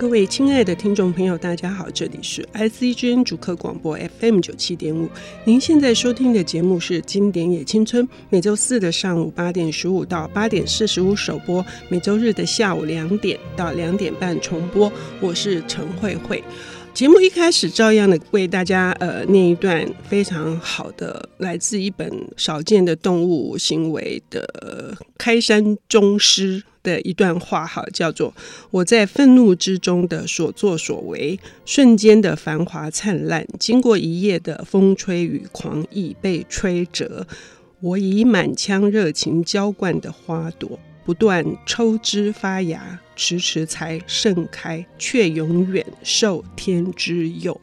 [0.00, 5.06] 各位亲爱的听众朋友，大家好，这里是 ICGN 主客广播 FM 九七点五。
[5.44, 14.90] 您现在收听的节目是《经典也青春》，每周四的上午八点十五到八点四十五首播，每周日的下午两点到两点半重播。
[15.20, 16.42] 我是陈慧慧。
[16.94, 26.62] 节目一开始照样的为大家呃念一段非常好的来自一本少见的动物行为的开山宗师。
[26.82, 28.34] 的一段话哈，叫做
[28.70, 37.26] “我在愤怒之中的所作所为，瞬间的繁华灿烂，经过一夜的风吹雨狂，已被吹折。
[37.80, 47.58] 我以满腔热情浇灌的花朵，不断抽枝发芽，迟迟才盛开，却永远受天之佑。”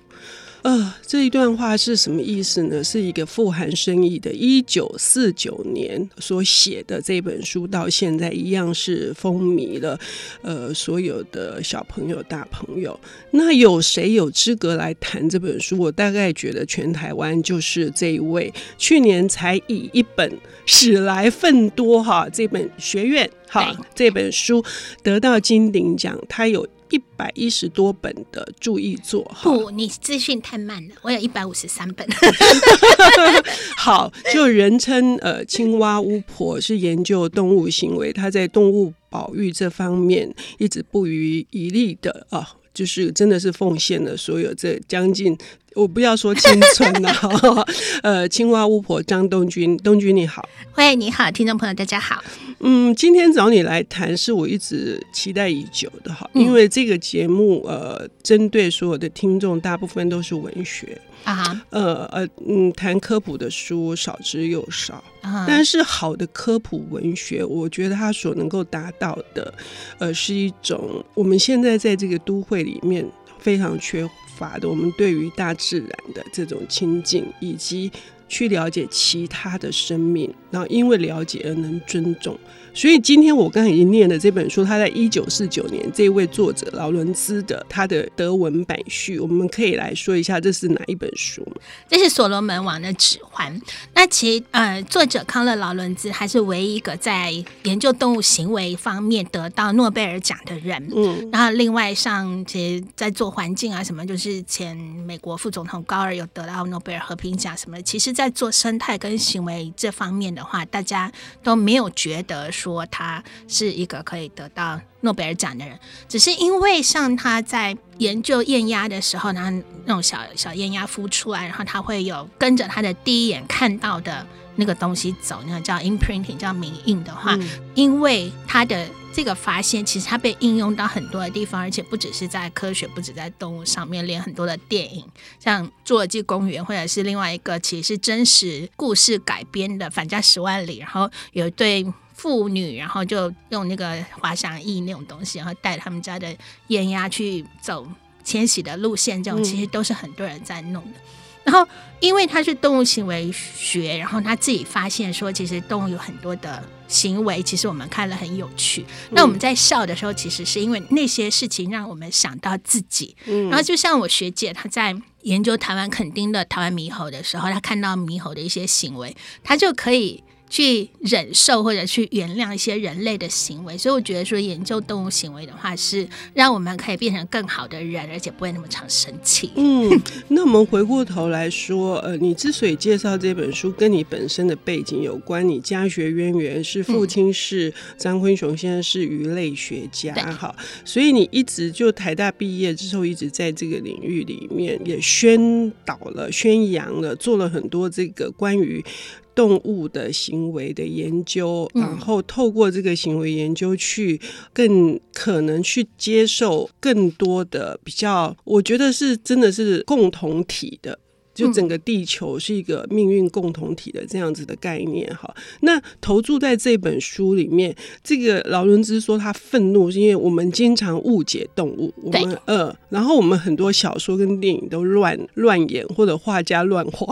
[0.63, 2.84] 呃，这一段话是什么意思呢？
[2.84, 4.31] 是一个富含深意的。
[4.34, 9.97] 一九四九年所写的这本书，到现在一样是风靡了
[10.41, 13.00] 呃所有的小朋友、大朋友。
[13.31, 15.78] 那有谁有资格来谈这本书？
[15.78, 20.30] 我大概觉得全台湾就是这一位，去年才以一本
[20.66, 24.63] 《史来奋多》哈这本学院哈这本书
[25.02, 26.67] 得到金鼎奖，他有。
[26.89, 30.95] 一百一十多本的注意作，不，你资讯太慢了。
[31.02, 32.07] 我有一百五十三本。
[33.77, 45.38] 好，就人称呃青蛙巫婆，是研究动物行为，她在动物保育这方面一直不遗余力的啊、呃，就是真的是奉献了所有这将近。
[45.78, 47.11] 我不要说青春了，
[48.02, 50.44] 呃，青蛙巫婆张东君，东君你好，
[50.75, 52.23] 喂，你好，听众朋友大家好。
[52.61, 61.00] 嗯，今天找你来谈是我一直期待已久的哈，因为这个节目呃，针对所有的听众，大部分都是文学。
[61.23, 65.03] 啊，呃呃嗯，谈科普的书少之又少，
[65.45, 69.53] 但是好的科普文学，我觉得它所能够达到的，
[70.00, 73.06] 呃，是一种我们现在在这个都会里面
[73.38, 74.09] 非常缺。
[74.38, 77.91] 法的，我们对于大自然的这种亲近，以及
[78.29, 82.38] 去了解其他的生命，然后因为了解而能尊重。
[82.77, 91.53] 所以今天我刚才已经念了这本书，他在一九四九年这位作者劳伦兹的他的德文版序，我们可以来说一下这是哪一本书吗？
[91.88, 93.59] 这是《所罗门王的指环》。
[93.95, 97.33] 那其实呃，作者康乐劳伦兹还是唯一一个在
[97.63, 100.88] 研究动物行为方面得到诺贝尔奖的人。
[100.95, 107.81] 嗯，然后另外像其实在做环境啊什么，就是前美国副总统高尔有得到诺贝尔和平奖什么。
[107.81, 111.11] 其实，在做生态跟行为这方面的话，大家
[111.41, 112.66] 都没有觉得说。
[112.67, 115.79] 说他是一个可以得到诺贝尔奖的人，
[116.09, 119.50] 只是因为像他在研究艳鸭的时候，他
[119.85, 124.25] 那种小小艳鸭孵出来，然后他会有跟着他的第一眼看到的
[124.57, 135.03] 那个东西走，那个叫 imprinting，叫名印的话，嗯、因为他的这个发现，其实它被应用到很多的地方，而且不只是在科学，不止在动物上面，连很多的电影，
[135.39, 141.85] 像《侏罗纪公园》，或者是另外一个其实是真实故事改编的《反家十万里》，然后有一对。
[142.27, 146.35] 妇女，然后就用那个滑翔翼那种东西，然后带他们家的
[146.67, 147.88] 雁鸭去走
[148.21, 150.99] 迁徙的路线，这种其实都是很多人在弄的。
[150.99, 151.01] 嗯、
[151.45, 151.65] 然后，
[152.01, 158.81] 因为他是动物行为学，然后他自己发现说，其实动物有很多的行为，其实我们看了很有趣。
[158.81, 163.15] 嗯、那我们在笑的时候，其实是因为那些事情让我们想到自己。
[163.27, 170.21] 嗯、然后，就像我学姐她在研究台湾垦丁的台湾猕猴的时候，她看到猕猴的一些行为，她就可以。
[170.50, 179.52] 去忍受或者去原谅一些人类的行为，所以我觉得说研究动物行为的话，是让我们可以变成更好的人，而且不会那么常生气。
[179.56, 179.90] 嗯，
[180.30, 198.84] 那我们回过头来说，呃，你之所以介绍这本书，跟你本身的背景有关，你家学渊源是父亲是张坤雄先生是鱼类学家，哈、嗯，所以你一直就台大毕业之后，一直在这个领域里面也宣导了、宣扬了，做了很多这个关于。
[199.38, 204.19] 动物的行为的研究，然后透过这个行为研究去
[204.51, 210.98] 更可能去接受更多的比较，我觉得是真的是共同体的。
[211.38, 215.31] 就整个地球是一个命运共同体的这样子的概念哈。
[215.60, 227.06] 那投注在这本书里面，这个劳伦兹说他愤怒是因为我们经常误解动物，我们呃，然后我们很多小说跟电影都乱乱演或者画家乱画。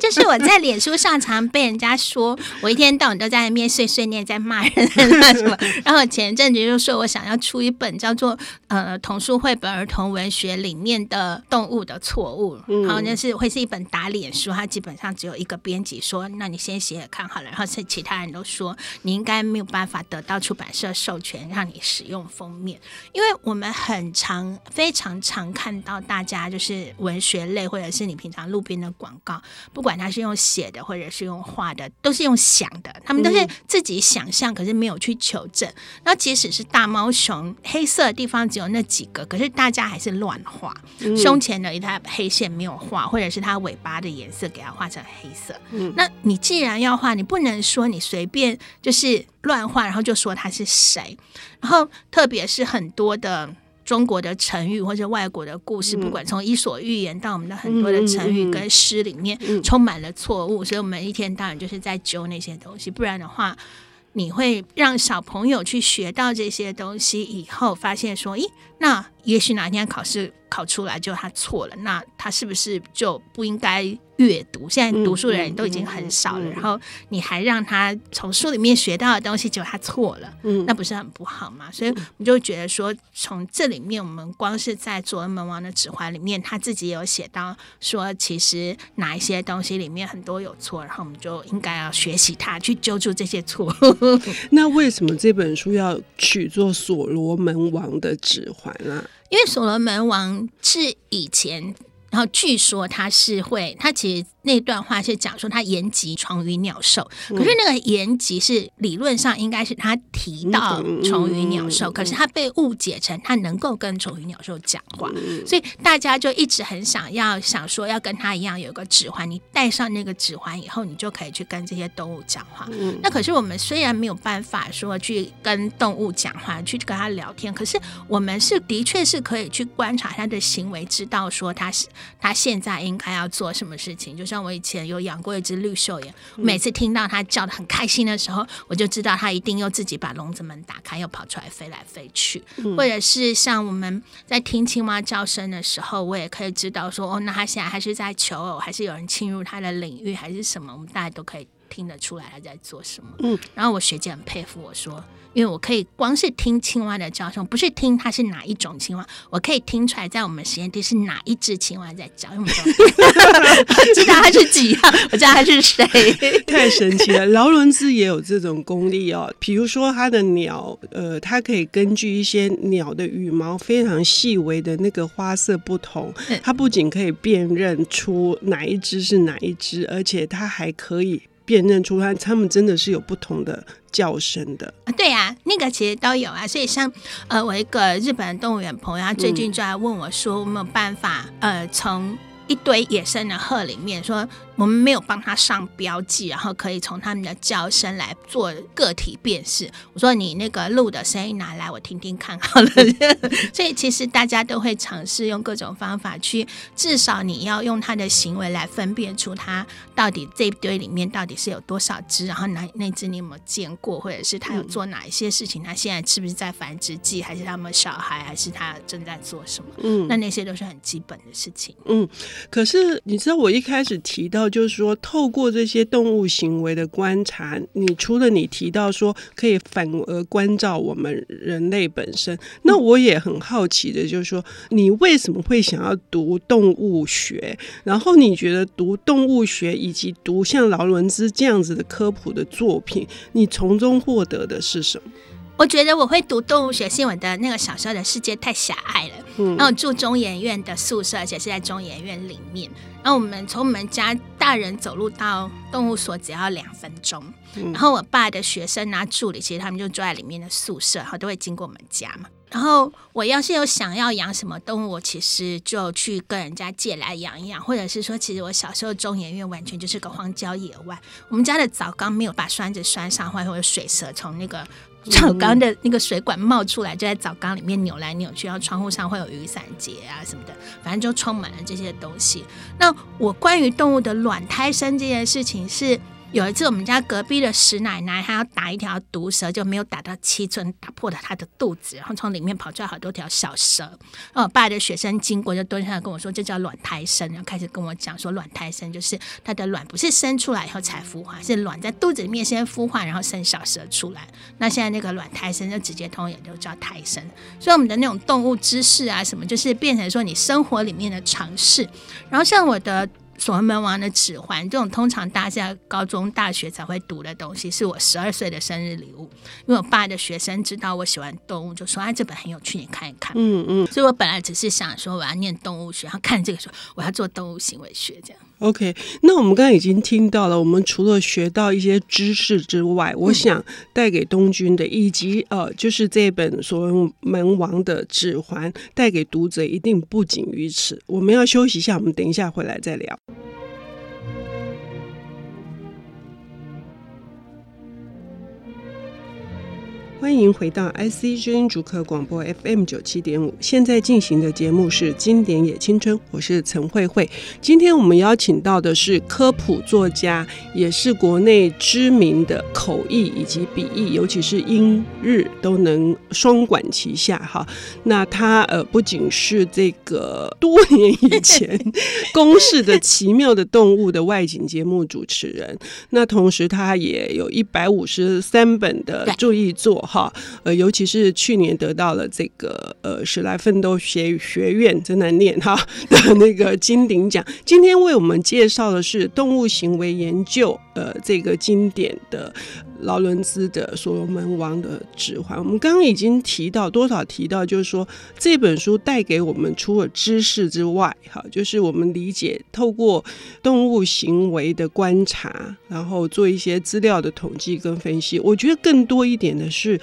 [0.00, 5.56] 就是我在脸书上常被人家说我一天到晚都在那边碎碎念，在骂人那什么。
[5.84, 8.36] 然后前一阵子就说我想要出一本叫做
[8.68, 22.80] 呃童书绘本儿童文学里面的动物的错误，然后那是会是一本打脸书，它基本上只有一个编辑说，那你先写写看好了，然后是其他人都说你应该没有办法得到出版社授权让你使用封面，
[23.12, 29.40] 因为我们很常非常常看到大家就是文学类或者是你平常路边的广告，
[29.76, 35.70] 不管他是用写的或者是用画的，都是用想的，他们都是自己想象，可是没有去求证。
[36.02, 40.74] 那即使是大猫熊，黑色的地方只有那几个，可是大家还是乱画，
[41.14, 45.54] 胸前的一条黑线没有画，或者是它尾巴的颜色给它画成黑色。
[45.94, 51.18] 那你既然要画，你不能说你随便就是乱画，然后就说他是谁。
[51.60, 53.54] 然后特别是很多的。
[53.86, 62.90] 中国的成语或者外国的故事，不管从《伊索寓言》到我们的很多的成语跟诗里面，充满了错误，所以我们一天到晚就是在揪那些东西。
[62.90, 63.56] 不然的话，
[64.14, 68.44] 你会让小朋友去学到这些东西以后，发现说，咦，
[68.78, 73.98] 那也许哪天考试考出来就他错了，那他是不是就不应该？
[74.16, 76.80] 阅读，现在读书的人都已经很少了，嗯嗯嗯、然后
[77.10, 81.70] 你还让他从书里面学到的东西，结果他错了，嗯，那不是很不好吗？
[81.70, 93.70] 所以我们就觉得说，从这里面，我们光是在《左卫门王的指环》里面，他自己有写到说，其实哪一些东西里面很多有错，然后我们就应该要学习他，去揪住这些错。
[94.48, 99.04] 那为什么这本书要取作《所罗门王的指环》啊？
[99.28, 101.74] 因为所罗门王是以前。
[102.10, 104.26] 然后据说他是会，他其实。
[104.46, 115.10] 那段话是讲说他延吉虫鱼鸟兽，可是那个延吉是理论上应该是他提到虫鱼鸟兽，可是他被误解成他能够跟虫鱼鸟兽讲话，
[115.44, 122.68] 所以大家就一直很想要想说要跟他一样有个指环，你戴上那个指环以后，你就可以去跟这些动物讲话。
[123.02, 127.76] 那可是我们虽然没有办法说去跟动物讲话，去跟他聊天，可是
[128.06, 131.88] 我们是的确是可以去观察他的行为，知道说他是
[132.20, 134.26] 他现在应该要做什么事情，就。
[134.26, 142.42] 像我以前有养过一只绿袖眼，每次听到它叫的很开心的时候，我就知道它一定又自己把笼子门打开，又跑出来飞来飞去。
[142.76, 150.72] 或者是像我们在听青蛙叫声的时候，我也可以知道说，哦，那它现在还是在求偶，还是有人侵入它的领域，还是什么？
[150.72, 153.10] 我们大家都可以听得出来他在做什么。
[153.20, 155.02] 嗯，然后我学姐很佩服我说。
[155.32, 162.32] 因为我可以光是听青蛙的叫声，不是听它是哪一种青蛙，我可以听出来在我们实验地是哪一只青蛙在叫。
[162.32, 165.84] 因 为我知道它是几号，我知道它是谁，
[166.46, 167.26] 太神奇了。
[167.26, 181.20] 劳伦斯也有这种功力哦，比如说它的鸟，呃，它可以根据一些鸟的羽毛非常细微的那个花色不同，它不仅可以辨认出哪一只是哪一只，而且它还可以。
[181.46, 184.92] 辨认出来，他们真的是有不同的叫声的啊！
[184.92, 186.46] 对啊，那个其实都有啊。
[186.46, 186.92] 所以像
[187.28, 194.28] 呃，我一个日本动物园朋友，他最近就来问我说，有没有办法呃，从一堆野生的鹤里面说。
[194.56, 199.70] 我们没有帮他上标记，然后可以从他们的叫声来做个体辨识。
[199.92, 202.70] 我说你那个鹿的声音拿来我听听看好了。
[203.52, 215.62] 所以其实大家都会尝试用各种方法去，至少你要用他的行为来分辨出他到底这一堆里面到底是有多少只，然后哪那只你有没有见过，或者是他有做哪一些事情？
[215.62, 219.70] 他现在是不是在繁殖季，还是他们小孩，还是他正在做什么？
[219.82, 221.76] 嗯，那那些都是很基本的事情。
[221.84, 222.08] 嗯，
[222.48, 224.46] 可是你知道我一开始提到。
[224.56, 237.58] 就是说，透过这些动物行为的观察，你除了你提到说可以反而关照我们人类本身，那我也很好奇的，就是说，你为什么会想要读动物学？
[237.84, 245.10] 然后你觉得读动物学以及读像劳伦兹这样子的科普的作品，你从中获得的是什么？
[245.58, 249.14] 我觉得我会读动物学，是因为我的那个小时候的世界太狭隘了。
[249.38, 252.70] 嗯，然后住中研院的宿舍，而且是在中研院里面。
[253.02, 257.24] 然后我们从我们家大人走路到动物所只要两分钟。
[257.54, 262.28] 嗯，然后我爸的学生啊、助理，其实他们就住在里面的宿舍，然后都会经过我们家嘛。
[262.50, 270.98] 然后我要是有想要养什么动物，我其实就去跟人家借来养一养，或者是说，其实我小时候中研院完全就是个荒郊野外。
[271.28, 274.66] 我们家的澡缸没有把栓子栓上，或者水蛇从那个。
[275.08, 282.44] 澡缸的那个水管冒出来，就在澡缸里面扭来扭去，然后窗户上会有雨伞结啊什么的，反正就充满了这些东西。
[282.76, 286.00] 那我关于动物的卵胎生这件事情是，
[286.32, 293.84] 有一次我们家隔壁的石奶奶，她要打一条毒蛇，就没有打到七寸，打破了她的肚子，然后从里面跑出来好多条小蛇。
[293.84, 304.28] 然后我爸的学生经过就蹲下来跟我说，这叫卵胎生，然后开始跟我讲说，卵胎生就是她的卵不是生出来以后才孵化，是卵在肚子里面先孵化，然后生小蛇出来。
[304.58, 307.22] 那现在那个卵胎生就直接通也就叫胎生。
[307.58, 311.88] 所以我们的那种动物知识啊什么，就是变成说你生活里面的常识。
[312.28, 313.08] 然后像我的。
[313.38, 319.30] 所罗门王的指环，这种通常大家高中、大学才会读的东西，是我十二岁的生日礼物。
[319.66, 323.86] 因为我爸的学生知道我喜欢动物，就说：“啊，这本很有趣，你看一看。”嗯嗯。
[323.88, 328.42] 所以我本来只是想说，我要念动物学，然后看这个说我要做动物行为学这样。
[328.58, 340.98] OK，那我们刚才已经听到了，我们除了学到一些知识之外，我想带给东君的，以及呃，就是这本所谓门王的指环带给读者，一定不仅于此。
[341.06, 343.18] 我们要休息一下，我们等一下回来再聊。
[350.18, 357.28] 欢迎回到 IC 之音主客广播 FM 九七点五，现在进行的节目是《经典也青春》，我是陈慧慧。
[357.60, 367.66] 今天我们邀请到的是科普作家，也是国内知名的口译以及笔译，尤其是英日都能双管齐下哈。
[368.04, 371.78] 那他呃不仅是这个多年以前
[372.32, 375.78] 公视的奇妙的动物的外景节目主持人，
[376.10, 380.05] 那同时他也有一百五十三本的注意作。
[380.06, 380.32] 哈，
[380.62, 385.74] 呃，尤其是去年得到了这个呃史莱奋斗学学院真难念哈
[386.08, 387.44] 的那个金鼎奖。
[387.64, 392.54] 今天为我们介绍的是动物行为研究呃这个经典的
[393.00, 395.58] 劳伦兹的所罗门王的指环。
[395.58, 398.06] 我们刚刚已经提到多少提到，就是说
[398.38, 403.24] 这本书带给我们除了知识之外，哈，就是我们理解透过
[403.62, 408.38] 动物行为的观察，然后做一些资料的统计跟分析。
[408.40, 410.00] 我觉得更多一点的是。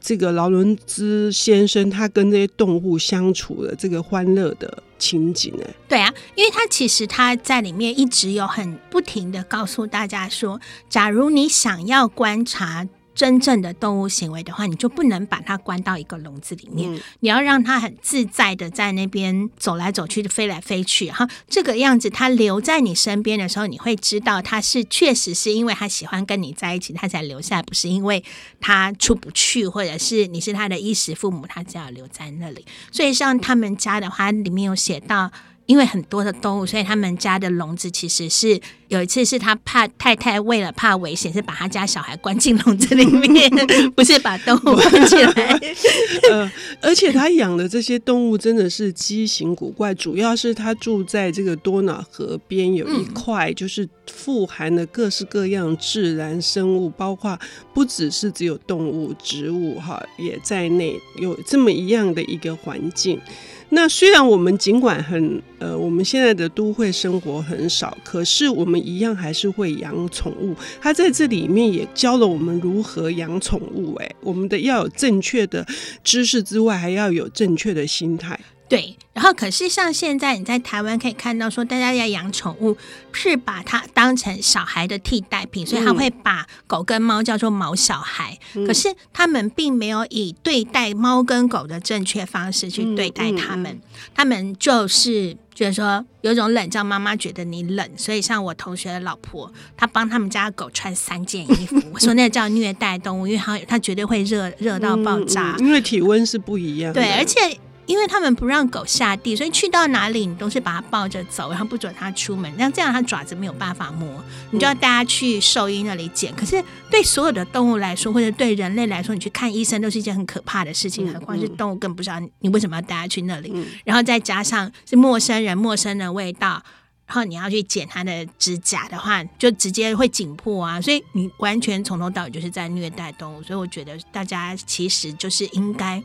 [0.00, 5.64] 这个劳伦兹先生，他跟这些动物相处的这个欢乐的情景呢？
[5.88, 12.86] 对啊，因为他其实他在里面一直有很不停的告诉大家说，假如你想要观察。
[13.16, 21.10] 真正的动物行为的话，你就不能把它关到一个笼子里面，嗯、你要让它很自在的在那边走来走去，飞来飞去。
[21.10, 28.22] 哈，这个样子，它留在你身边的时候，你会知道它是确实是因为它喜欢跟你在一起，它才留下来，不是因为
[28.60, 32.64] 它出不去，或者是你是它的衣食父母，它只要留在那里。
[32.92, 35.32] 所以像他们家的话，里面有写到。
[35.66, 38.58] 因为很多的动物，所以他们家的笼子其实是
[38.88, 43.50] 有一次是他怕太太为了怕危险，是把他家小孩关进笼子里面，
[43.96, 45.60] 不是把动物关起来。
[46.30, 57.36] 呃，而且他养的这些动物真的是畸形古怪，主要是他住在这个多瑙河边，有一块就是富含了各式各样自然生物，包括
[57.74, 63.20] 不只是只有动物、植物哈，也在内有这么一样的一个环境。
[63.68, 70.54] 那虽然我们尽管很呃，我们现在的都会生活很少，可是我们一样还是会养宠物。
[70.80, 73.94] 他在这里面也教了我们如何养宠物。
[73.96, 75.66] 哎，我们的要有正确的
[76.04, 78.38] 知识之外，还要有正确的心态。
[78.68, 82.76] 对，然后可是像现在你在台湾可以看到，说大家要养宠物
[83.12, 88.36] 是把它当成小孩的替代品，所以他会把狗跟猫叫做毛小孩。
[88.54, 107.00] 嗯、可是他们并没有以对待猫跟狗的正确方式去对待他们，嗯嗯嗯、他们就是觉得说有种冷，叫妈妈觉得你冷，所以像我同学的老婆，她帮他们家的狗穿三件衣服，我说那叫虐待动物，因为它它绝对会热热到爆炸，因为体温是不一样的。
[107.00, 107.56] 对，而且。
[107.86, 112.52] 因为他们不让狗下地，所以去到哪里你都是把它抱着走，然后不准它出门。
[112.58, 116.34] 那这样它爪子没有办法磨，你就要带它去兽医那里剪。
[116.34, 123.54] 可是对所有的动物来说，或者对人类来说，你去看医生都是一件很可怕的事情，何况是动物，更不知道你为什么要带它去那里。
[123.84, 126.60] 然后再加上是陌生人、陌生的味道，
[127.06, 130.80] 然后你要去剪它的指甲的话，就直接会紧迫啊。
[130.80, 133.42] 所以你完全从头到尾就是在虐待动物。
[133.44, 136.02] 所以我觉得大家其实就是应该。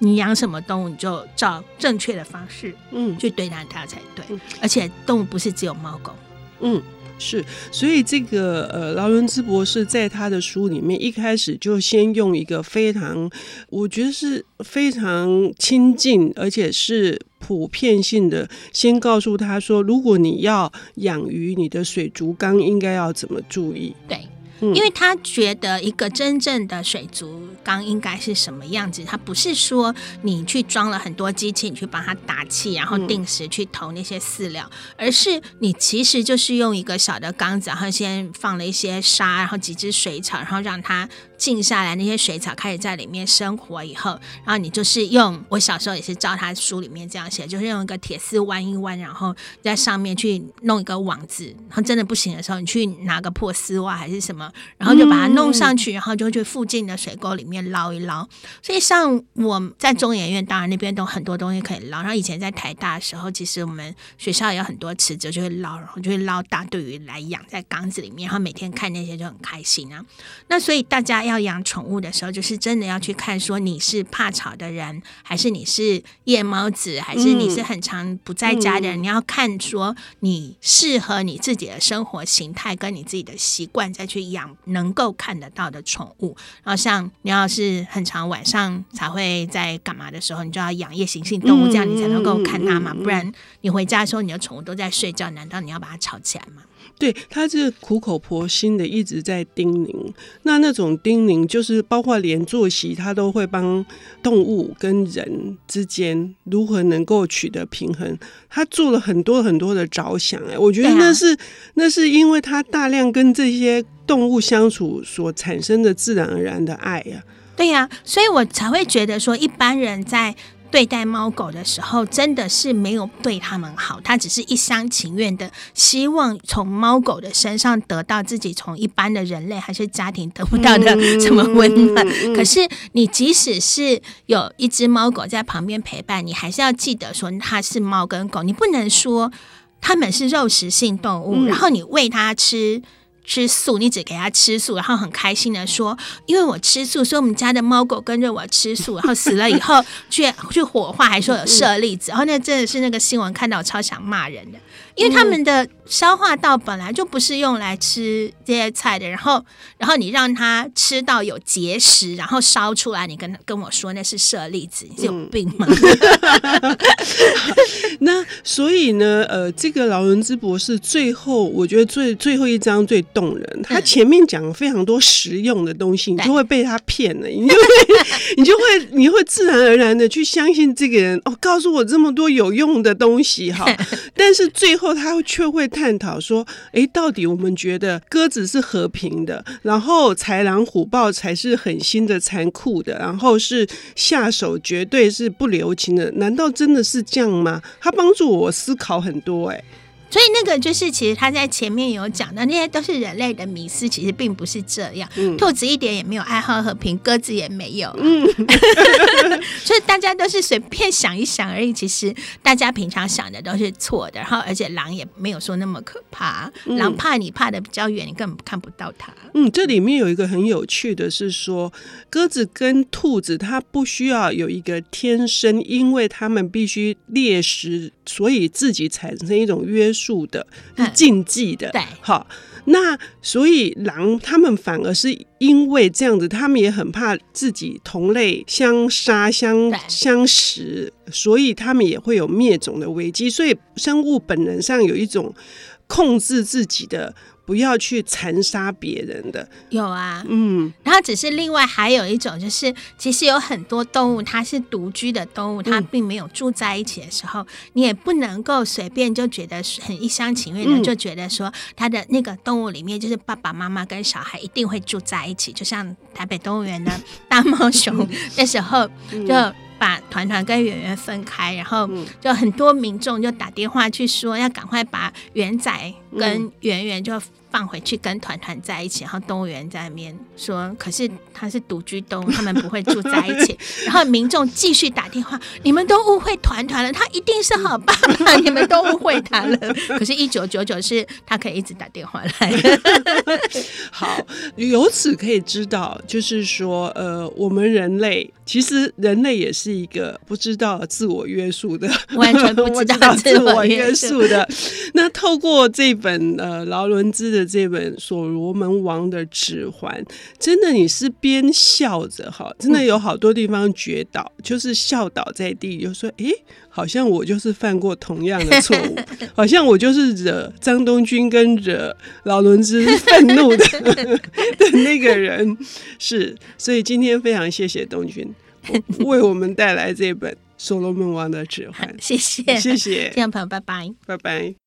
[0.00, 4.24] 你养什么动物，你就照正确的方式，嗯，去对待它才对。
[4.28, 6.12] 嗯、而且动物不是只有猫狗，
[6.60, 6.82] 嗯，
[7.18, 7.44] 是。
[7.70, 13.30] 所以这个呃，劳伦兹博士在他的书里面一开始就先用一个非常，
[13.70, 23.94] 我觉得是非常亲近，而且是普遍性的，先告诉他说，如果你要养鱼，你的水族缸应该要怎么注意？
[24.08, 24.18] 对。
[24.60, 29.04] 因为他觉得一个真正的水族缸应该是什么样子。
[29.04, 41.08] 他不是说你去装了很多机器，你去帮它打气，然后定时去投那些饲料，而是你其实就是用一个小的缸子，然后先放了一些沙，然后几只水草，然后让它。
[41.36, 58.26] 静下来，那些水草开始在里面生活以后，然后你就是用我小时候也是照他书里面这样写，就是用一个铁丝弯一弯，然后在上面去弄一个网子，然后真的不行的时候，你去拿个破丝袜还是什么，然后就把它弄上去，然后就去附近的水沟里面捞一捞。
[58.62, 62.00] 所以像我在中研院，当然那边都很多东西可以捞。
[62.00, 70.04] 然后以前在台大的时候，其实我们学校也有很多池子，就会捞，然后就会捞大对鱼来养在缸子里面，然后每天看那些就很开心啊。
[70.48, 71.34] 那所以大家要。
[71.34, 79.00] 要养宠物的时候，就是真的要去看，说你是怕吵的人，还是你是夜猫子，还是你是很常不在家的人。
[79.00, 86.36] 嗯、你要看说你适合你自己的生活形态跟你自己的习惯，再去养能够看得到的宠物。
[86.62, 92.94] 然后像你要是很常晚上才会在干嘛的时候，你就要养夜行性动物，这样你才能够看它嘛。
[92.94, 96.62] 不然你回家的时候，你的宠物都在睡觉，难道你要把它吵起来吗？
[96.98, 100.12] 对，他是苦口婆心的一直在叮咛，
[100.42, 103.84] 那那种叮咛就是包括连作息，他都会帮
[104.22, 108.16] 动物跟人之间如何能够取得平衡，
[108.48, 110.40] 他做了很多很多的着想。
[110.48, 111.38] 哎，我觉得那是、啊、
[111.74, 117.56] 那是因为他大量跟这些动物相处所产生的自然而然的爱呀、啊。
[117.56, 120.34] 对呀、啊，所以我才会觉得说一般人在。
[120.74, 132.04] 对待猫狗的时候，真的是没有对他们好，他只是一厢情愿的希望从猫狗的身上得到自己从一般的人类还是家庭得不到的 什么温暖。
[132.34, 139.30] 可是你即使是有一只猫狗在旁边陪伴，你还是要记得说它是猫跟狗，你不能说
[139.80, 142.82] 它们是肉食性动物，然后你喂它吃。
[143.24, 154.58] 吃素，你只给他吃素，然后很开心的说：“因为我吃素，所以我们家的猫狗跟着我吃素， 然后死了以后去去火化，还说有舍利子。”然后那真的是那个新闻看到我超想骂人的，
[154.94, 159.42] 因为他们的消化道本来就不是用来吃这些菜的，然后
[159.78, 165.66] 然后你让它吃到有结石，然后烧出来，你跟跟我说那是舍利子，你是有病吗？
[166.62, 166.78] 嗯、
[168.00, 173.02] 那所以呢，呃，这个劳伦兹博士最后，我觉得最最后一章最。
[173.14, 177.62] 动人，他前面讲非常多实用的东西，你就会被他骗了，你就会，
[178.36, 183.64] 你就会，你会自然而然的去相信这个人哦，告诉我这么多有用的东西哈。
[184.16, 197.62] 但是最后他却会探讨说，哎，到底我们觉得鸽子是和平的，然后豺狼虎豹才是狠心的、残酷的，然后是下手绝对是不留情的，难道真的是这样吗？
[197.80, 199.62] 他帮助我思考很多，哎。
[200.14, 205.10] 所以那个就是，其实他在前面有讲的，那些都是人类的迷思，其实并不是这样。
[205.16, 207.92] 嗯、兔子一点也没有爱好和平，鸽子也没有。
[207.98, 208.24] 嗯，
[209.64, 211.72] 所以大家都是随便想一想而已。
[211.72, 214.20] 其实大家平常想的都是错的。
[214.20, 219.12] 然后，而且狼也没有说那么可怕，嗯、狼怕你怕的比较远，你根本看不到它。
[219.32, 221.72] 嗯，这里面有一个很有趣的是说，
[222.08, 230.03] 鸽子跟兔子它不需要有一个天生，因为它们必须猎食，所以自己产生一种约束。
[230.04, 232.26] 数的是禁忌的，对，好，
[232.66, 243.30] 那所以狼他们反而是因为这样子，他们也很怕自己同类相杀相相食，所以他们也会有灭种的危机。
[243.30, 245.34] 所以生物本能上有一种
[245.86, 247.14] 控制自己的。
[247.44, 266.92] 不要去残杀别人的，有啊，嗯，然后只是另外还有一种，就是其实有很多动物它是独居的动物，它并没有住在一起的时候，嗯、你也不能够随便就觉得很一厢情愿的就觉得说它的那个动物里面就是爸爸妈妈跟小孩一定会住在一起，就像台北动物园的
[267.28, 269.34] 大猫熊那时候就
[269.84, 271.86] 把团团跟圆圆分开，然后
[272.18, 275.70] 就很多民众就打电话去说要赶快把圆仔
[276.18, 277.20] 跟圆圆就。
[277.54, 283.56] 放回去跟团团在一起，然后动物园在那边说，可是他是独居动物，他们不会住在一起。
[283.86, 289.56] 然后民众继续打电话，你们都误会团团了，他一定是好爸爸，你们都误会他了。
[289.96, 292.52] 可是，一九九九是他可以一直打电话来。
[293.92, 294.18] 好，
[294.56, 304.48] 由此可以知道，就是说，呃，我们人类其实人类也是一个不知道自我约束的，完全不知道自我约束的。
[304.94, 307.43] 那透过这本呃劳伦兹的。
[307.44, 310.02] 的这本《所罗门王的指环》，
[310.38, 316.26] 真的你是边笑着哈，真的有好多地方觉倒，嗯、就是笑倒在地，就说：“哎，
[316.68, 318.96] 好像我就是犯过同样的错误，
[319.36, 323.64] 好像我就是惹张东君跟惹老伦兹愤怒的
[324.58, 325.56] 的那个人。”
[325.98, 328.26] 是，所以今天非常谢谢东君
[329.00, 331.88] 为我们带来这本《所罗门王的指环》。
[332.00, 334.54] 谢谢，谢谢，这样朋友，拜拜，拜拜。